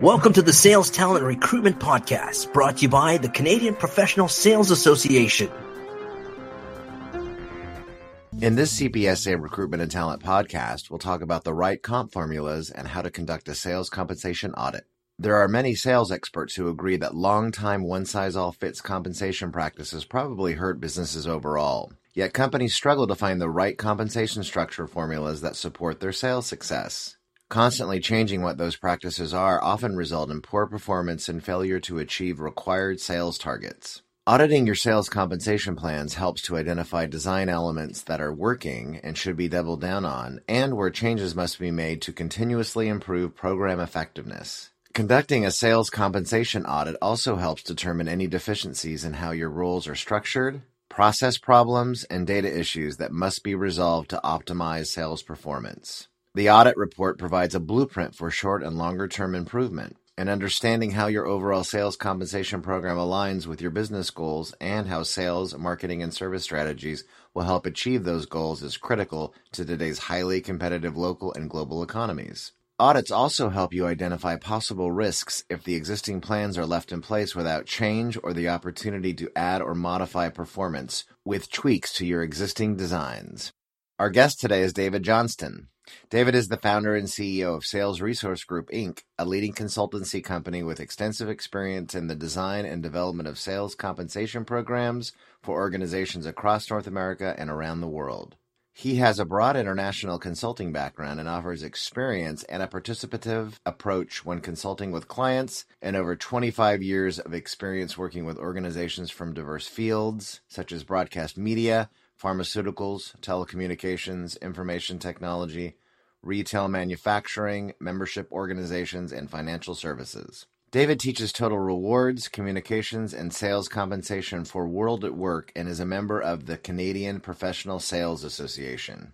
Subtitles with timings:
[0.00, 4.70] Welcome to the Sales Talent Recruitment Podcast, brought to you by the Canadian Professional Sales
[4.70, 5.50] Association.
[8.40, 12.86] In this CPSA Recruitment and Talent podcast, we'll talk about the right comp formulas and
[12.86, 14.86] how to conduct a sales compensation audit.
[15.18, 21.26] There are many sales experts who agree that long-time one-size-all-fits compensation practices probably hurt businesses
[21.26, 21.92] overall.
[22.14, 27.16] Yet companies struggle to find the right compensation structure formulas that support their sales success.
[27.50, 32.38] Constantly changing what those practices are often result in poor performance and failure to achieve
[32.38, 34.02] required sales targets.
[34.24, 39.36] Auditing your sales compensation plans helps to identify design elements that are working and should
[39.36, 44.70] be doubled down on, and where changes must be made to continuously improve program effectiveness.
[44.94, 49.96] Conducting a sales compensation audit also helps determine any deficiencies in how your roles are
[49.96, 56.06] structured, process problems, and data issues that must be resolved to optimize sales performance.
[56.32, 61.08] The audit report provides a blueprint for short and longer term improvement, and understanding how
[61.08, 66.14] your overall sales compensation program aligns with your business goals and how sales, marketing, and
[66.14, 67.02] service strategies
[67.34, 72.52] will help achieve those goals is critical to today's highly competitive local and global economies.
[72.78, 77.34] Audits also help you identify possible risks if the existing plans are left in place
[77.34, 82.76] without change or the opportunity to add or modify performance with tweaks to your existing
[82.76, 83.52] designs.
[84.00, 85.68] Our guest today is David Johnston.
[86.08, 90.62] David is the founder and CEO of Sales Resource Group Inc., a leading consultancy company
[90.62, 95.12] with extensive experience in the design and development of sales compensation programs
[95.42, 98.36] for organizations across North America and around the world.
[98.72, 104.40] He has a broad international consulting background and offers experience and a participative approach when
[104.40, 110.40] consulting with clients and over 25 years of experience working with organizations from diverse fields
[110.48, 115.76] such as broadcast media, pharmaceuticals, telecommunications, information technology,
[116.22, 120.46] retail manufacturing, membership organizations, and financial services.
[120.70, 126.46] David teaches total rewards, communications, and sales compensation for WorldatWork and is a member of
[126.46, 129.12] the Canadian Professional Sales Association.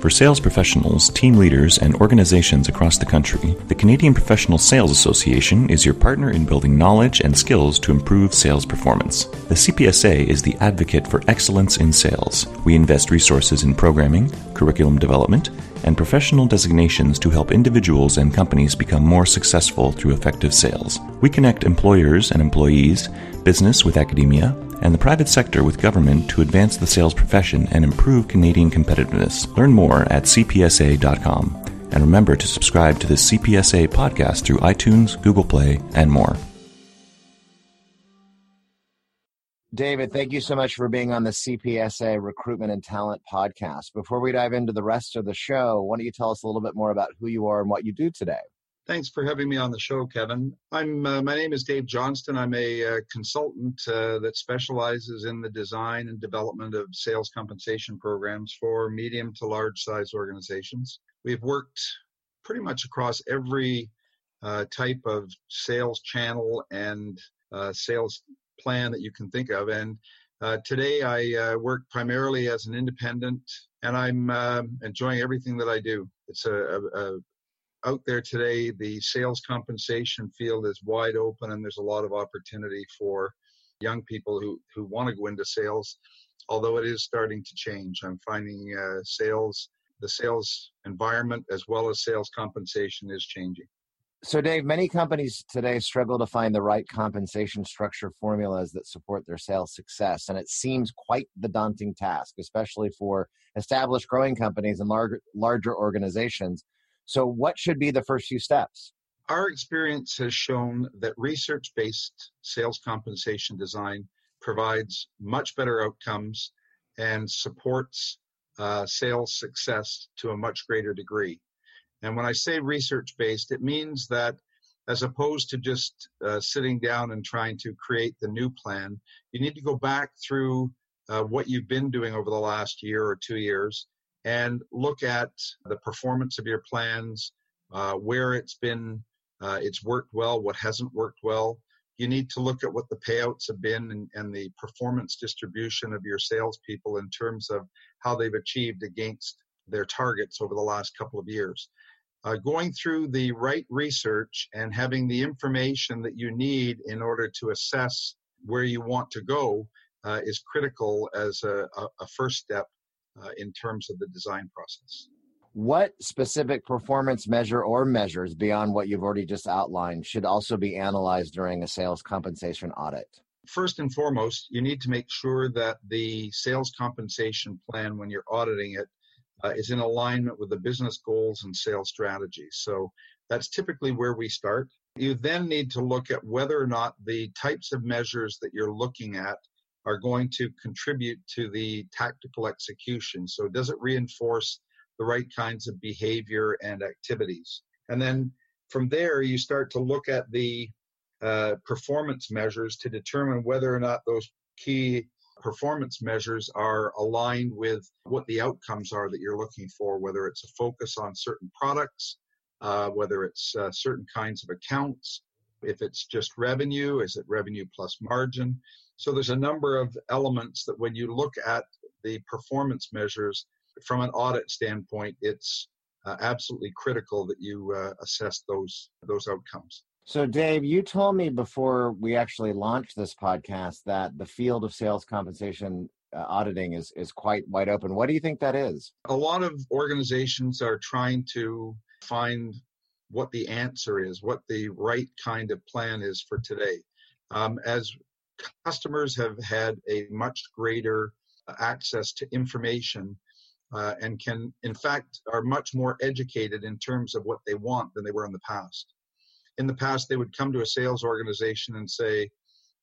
[0.00, 5.68] For sales professionals, team leaders, and organizations across the country, the Canadian Professional Sales Association
[5.70, 9.24] is your partner in building knowledge and skills to improve sales performance.
[9.24, 12.46] The CPSA is the advocate for excellence in sales.
[12.64, 15.50] We invest resources in programming, curriculum development,
[15.84, 20.98] and professional designations to help individuals and companies become more successful through effective sales.
[21.20, 23.08] We connect employers and employees,
[23.44, 27.84] business with academia, and the private sector with government to advance the sales profession and
[27.84, 29.54] improve Canadian competitiveness.
[29.56, 31.64] Learn more at cpsa.com.
[31.90, 36.36] And remember to subscribe to the CPSA podcast through iTunes, Google Play, and more.
[39.74, 43.92] David, thank you so much for being on the CPSA Recruitment and Talent podcast.
[43.94, 46.46] Before we dive into the rest of the show, why don't you tell us a
[46.46, 48.40] little bit more about who you are and what you do today?
[48.86, 50.54] Thanks for having me on the show, Kevin.
[50.72, 52.38] I'm uh, my name is Dave Johnston.
[52.38, 57.98] I'm a uh, consultant uh, that specializes in the design and development of sales compensation
[57.98, 61.00] programs for medium to large size organizations.
[61.26, 61.78] We've worked
[62.42, 63.90] pretty much across every
[64.42, 67.20] uh, type of sales channel and
[67.52, 68.22] uh, sales
[68.60, 69.68] plan that you can think of.
[69.68, 69.96] And
[70.40, 73.42] uh, today I work primarily as an independent,
[73.82, 76.08] and I'm um, enjoying everything that I do.
[76.28, 77.18] It's a, a, a
[77.86, 82.12] out there today, the sales compensation field is wide open, and there's a lot of
[82.12, 83.32] opportunity for
[83.80, 85.98] young people who, who want to go into sales,
[86.48, 88.00] although it is starting to change.
[88.02, 89.70] I'm finding uh, sales,
[90.00, 93.66] the sales environment as well as sales compensation is changing.
[94.24, 99.24] So, Dave, many companies today struggle to find the right compensation structure formulas that support
[99.26, 100.28] their sales success.
[100.28, 105.76] And it seems quite the daunting task, especially for established growing companies and larger, larger
[105.76, 106.64] organizations.
[107.04, 108.92] So, what should be the first few steps?
[109.28, 114.04] Our experience has shown that research based sales compensation design
[114.40, 116.52] provides much better outcomes
[116.98, 118.18] and supports
[118.58, 121.40] uh, sales success to a much greater degree.
[122.02, 124.36] And when I say research based, it means that
[124.88, 128.98] as opposed to just uh, sitting down and trying to create the new plan,
[129.32, 130.70] you need to go back through
[131.10, 133.86] uh, what you've been doing over the last year or two years
[134.24, 135.30] and look at
[135.66, 137.32] the performance of your plans,
[137.72, 139.02] uh, where it's been,
[139.40, 141.58] uh, it's worked well, what hasn't worked well.
[141.98, 145.92] You need to look at what the payouts have been and, and the performance distribution
[145.92, 147.66] of your salespeople in terms of
[148.00, 149.36] how they've achieved against
[149.66, 151.68] their targets over the last couple of years.
[152.28, 157.26] Uh, going through the right research and having the information that you need in order
[157.26, 159.66] to assess where you want to go
[160.04, 162.66] uh, is critical as a, a, a first step
[163.22, 165.08] uh, in terms of the design process.
[165.54, 170.76] What specific performance measure or measures beyond what you've already just outlined should also be
[170.76, 173.08] analyzed during a sales compensation audit?
[173.46, 178.30] First and foremost, you need to make sure that the sales compensation plan, when you're
[178.30, 178.86] auditing it,
[179.44, 182.60] uh, is in alignment with the business goals and sales strategies.
[182.60, 182.90] So
[183.30, 184.68] that's typically where we start.
[184.96, 188.72] You then need to look at whether or not the types of measures that you're
[188.72, 189.38] looking at
[189.86, 193.28] are going to contribute to the tactical execution.
[193.28, 194.60] So does it reinforce
[194.98, 197.62] the right kinds of behavior and activities?
[197.88, 198.32] And then
[198.68, 200.68] from there, you start to look at the
[201.22, 205.08] uh, performance measures to determine whether or not those key
[205.40, 210.44] performance measures are aligned with what the outcomes are that you're looking for, whether it's
[210.44, 212.18] a focus on certain products,
[212.60, 215.22] uh, whether it's uh, certain kinds of accounts,
[215.62, 218.60] if it's just revenue, is it revenue plus margin?
[218.96, 221.64] So there's a number of elements that when you look at
[222.02, 223.46] the performance measures
[223.84, 225.68] from an audit standpoint, it's
[226.04, 229.84] uh, absolutely critical that you uh, assess those those outcomes.
[230.08, 234.72] So, Dave, you told me before we actually launched this podcast that the field of
[234.72, 237.94] sales compensation uh, auditing is is quite wide open.
[237.94, 238.94] What do you think that is?
[239.08, 242.54] A lot of organizations are trying to find
[243.10, 246.78] what the answer is, what the right kind of plan is for today.
[247.30, 247.92] Um, as
[248.64, 251.12] customers have had a much greater
[251.58, 253.14] access to information
[253.74, 257.92] uh, and can, in fact, are much more educated in terms of what they want
[257.92, 258.94] than they were in the past.
[259.58, 262.30] In the past, they would come to a sales organization and say,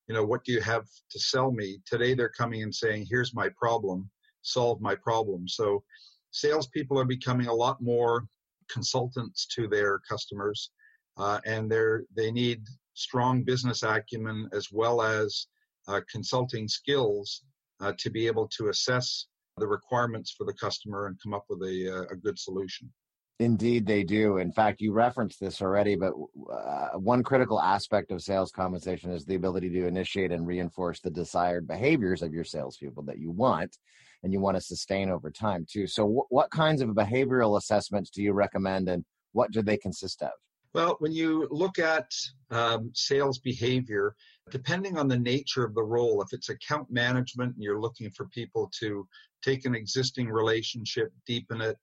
[0.07, 1.80] you know, what do you have to sell me?
[1.86, 4.10] Today, they're coming and saying, here's my problem,
[4.42, 5.48] solve my problem.
[5.48, 5.83] So,
[6.31, 8.27] salespeople are becoming a lot more
[8.69, 10.72] consultants to their customers,
[11.18, 12.62] uh, and they're they need
[12.94, 15.48] strong business acumen as well as
[15.88, 17.44] uh, consulting skills
[17.81, 19.27] uh, to be able to assess
[19.57, 22.92] the requirements for the customer and come up with a, uh, a good solution.
[23.40, 24.38] Indeed, they do.
[24.38, 26.14] In fact, you referenced this already, but
[26.50, 31.10] uh, one critical aspect of sales compensation is the ability to initiate and reinforce the
[31.10, 33.78] desired behaviors of your salespeople that you want
[34.24, 35.86] and you want to sustain over time, too.
[35.86, 39.04] So, w- what kinds of behavioral assessments do you recommend and
[39.34, 40.32] what do they consist of?
[40.74, 42.10] Well, when you look at
[42.52, 44.16] um, sales behavior,
[44.50, 48.28] depending on the nature of the role, if it's account management and you're looking for
[48.28, 49.08] people to
[49.42, 51.78] take an existing relationship, deepen it,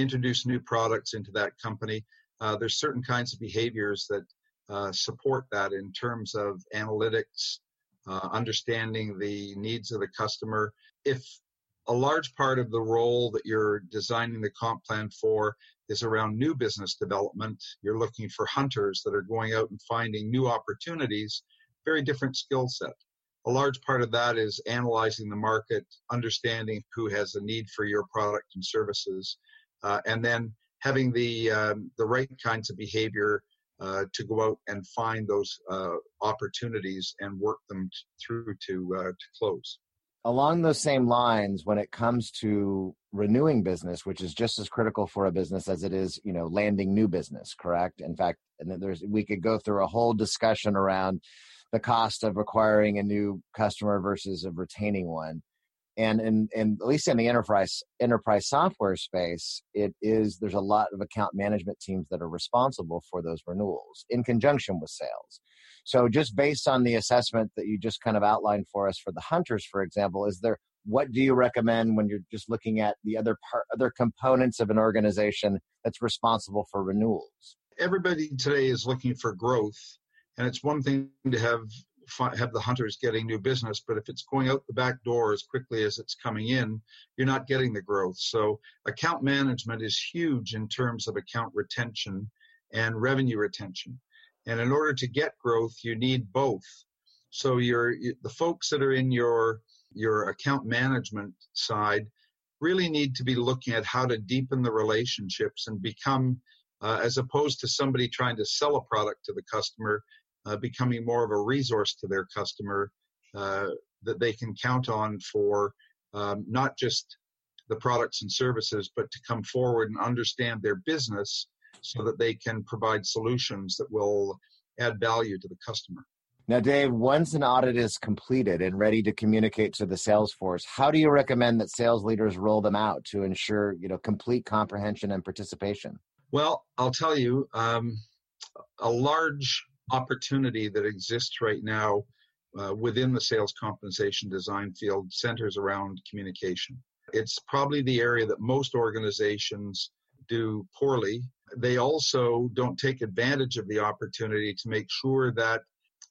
[0.00, 2.04] introduce new products into that company,
[2.40, 4.24] uh, there's certain kinds of behaviors that
[4.68, 7.58] uh, support that in terms of analytics,
[8.06, 10.72] uh, understanding the needs of the customer.
[11.04, 11.22] If
[11.88, 15.56] a large part of the role that you're designing the comp plan for
[15.88, 17.60] is around new business development.
[17.82, 21.42] You're looking for hunters that are going out and finding new opportunities,
[21.84, 22.94] very different skill set.
[23.46, 27.84] A large part of that is analyzing the market, understanding who has a need for
[27.84, 29.38] your product and services,
[29.82, 33.42] uh, and then having the um, the right kinds of behavior
[33.80, 38.94] uh, to go out and find those uh, opportunities and work them t- through to
[38.98, 39.78] uh, to close.
[40.24, 45.06] Along those same lines when it comes to renewing business which is just as critical
[45.06, 48.00] for a business as it is you know landing new business correct?
[48.00, 51.20] In fact and there's we could go through a whole discussion around
[51.72, 55.42] the cost of acquiring a new customer versus of retaining one
[56.00, 60.60] and in, in at least in the enterprise enterprise software space it is there's a
[60.60, 65.40] lot of account management teams that are responsible for those renewals in conjunction with sales
[65.84, 69.12] so, just based on the assessment that you just kind of outlined for us for
[69.12, 72.96] the hunters, for example, is there what do you recommend when you're just looking at
[73.04, 77.56] the other part, other components of an organization that's responsible for renewals?
[77.78, 79.78] Everybody today is looking for growth,
[80.38, 81.60] and it's one thing to have
[82.18, 85.42] have the hunters getting new business, but if it's going out the back door as
[85.42, 86.80] quickly as it's coming in,
[87.16, 88.18] you're not getting the growth.
[88.18, 92.30] So account management is huge in terms of account retention
[92.72, 93.98] and revenue retention.
[94.46, 96.64] And in order to get growth, you need both.
[97.30, 99.60] So your the folks that are in your
[99.92, 102.06] your account management side
[102.60, 106.38] really need to be looking at how to deepen the relationships and become,
[106.82, 110.02] uh, as opposed to somebody trying to sell a product to the customer,
[110.46, 112.90] uh, becoming more of a resource to their customer
[113.34, 113.68] uh,
[114.02, 115.72] that they can count on for
[116.14, 117.16] um, not just
[117.68, 121.46] the products and services, but to come forward and understand their business
[121.82, 124.38] so that they can provide solutions that will
[124.80, 126.02] add value to the customer.
[126.48, 130.64] Now, Dave, once an audit is completed and ready to communicate to the sales force,
[130.64, 134.44] how do you recommend that sales leaders roll them out to ensure you know complete
[134.46, 135.96] comprehension and participation?
[136.32, 137.96] Well, I'll tell you, um,
[138.80, 142.04] a large opportunity that exists right now
[142.58, 146.80] uh, within the sales compensation design field centers around communication.
[147.12, 149.90] It's probably the area that most organizations
[150.28, 151.22] do poorly.
[151.56, 155.62] They also don't take advantage of the opportunity to make sure that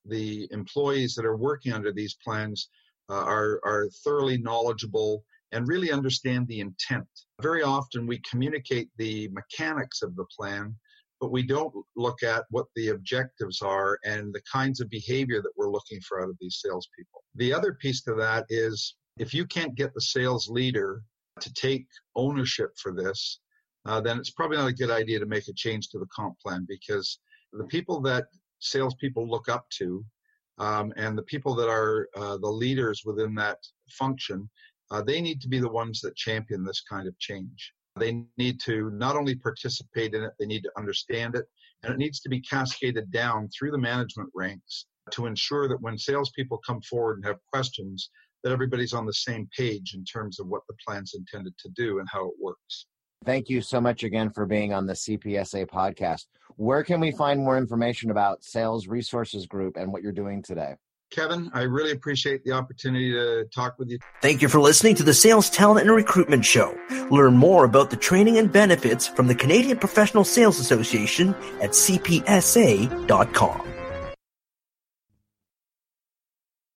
[0.05, 2.69] the employees that are working under these plans
[3.09, 7.07] uh, are, are thoroughly knowledgeable and really understand the intent.
[7.41, 10.75] Very often we communicate the mechanics of the plan,
[11.19, 15.51] but we don't look at what the objectives are and the kinds of behavior that
[15.57, 17.23] we're looking for out of these salespeople.
[17.35, 21.03] The other piece to that is if you can't get the sales leader
[21.41, 23.39] to take ownership for this,
[23.85, 26.39] uh, then it's probably not a good idea to make a change to the comp
[26.39, 27.19] plan because
[27.53, 28.25] the people that
[28.59, 30.03] salespeople look up to
[30.57, 33.57] um, and the people that are uh, the leaders within that
[33.89, 34.49] function,
[34.91, 37.73] uh, they need to be the ones that champion this kind of change.
[37.97, 41.45] They need to not only participate in it, they need to understand it,
[41.83, 45.97] and it needs to be cascaded down through the management ranks to ensure that when
[45.97, 48.09] salespeople come forward and have questions,
[48.43, 51.99] that everybody's on the same page in terms of what the plan's intended to do
[51.99, 52.85] and how it works.
[53.25, 56.25] Thank you so much again for being on the CPSA podcast.
[56.55, 60.75] Where can we find more information about Sales Resources Group and what you're doing today?
[61.09, 63.97] Kevin, I really appreciate the opportunity to talk with you.
[64.21, 66.77] Thank you for listening to the Sales Talent and Recruitment Show.
[67.09, 72.99] Learn more about the training and benefits from the Canadian Professional Sales Association at cpsa.com.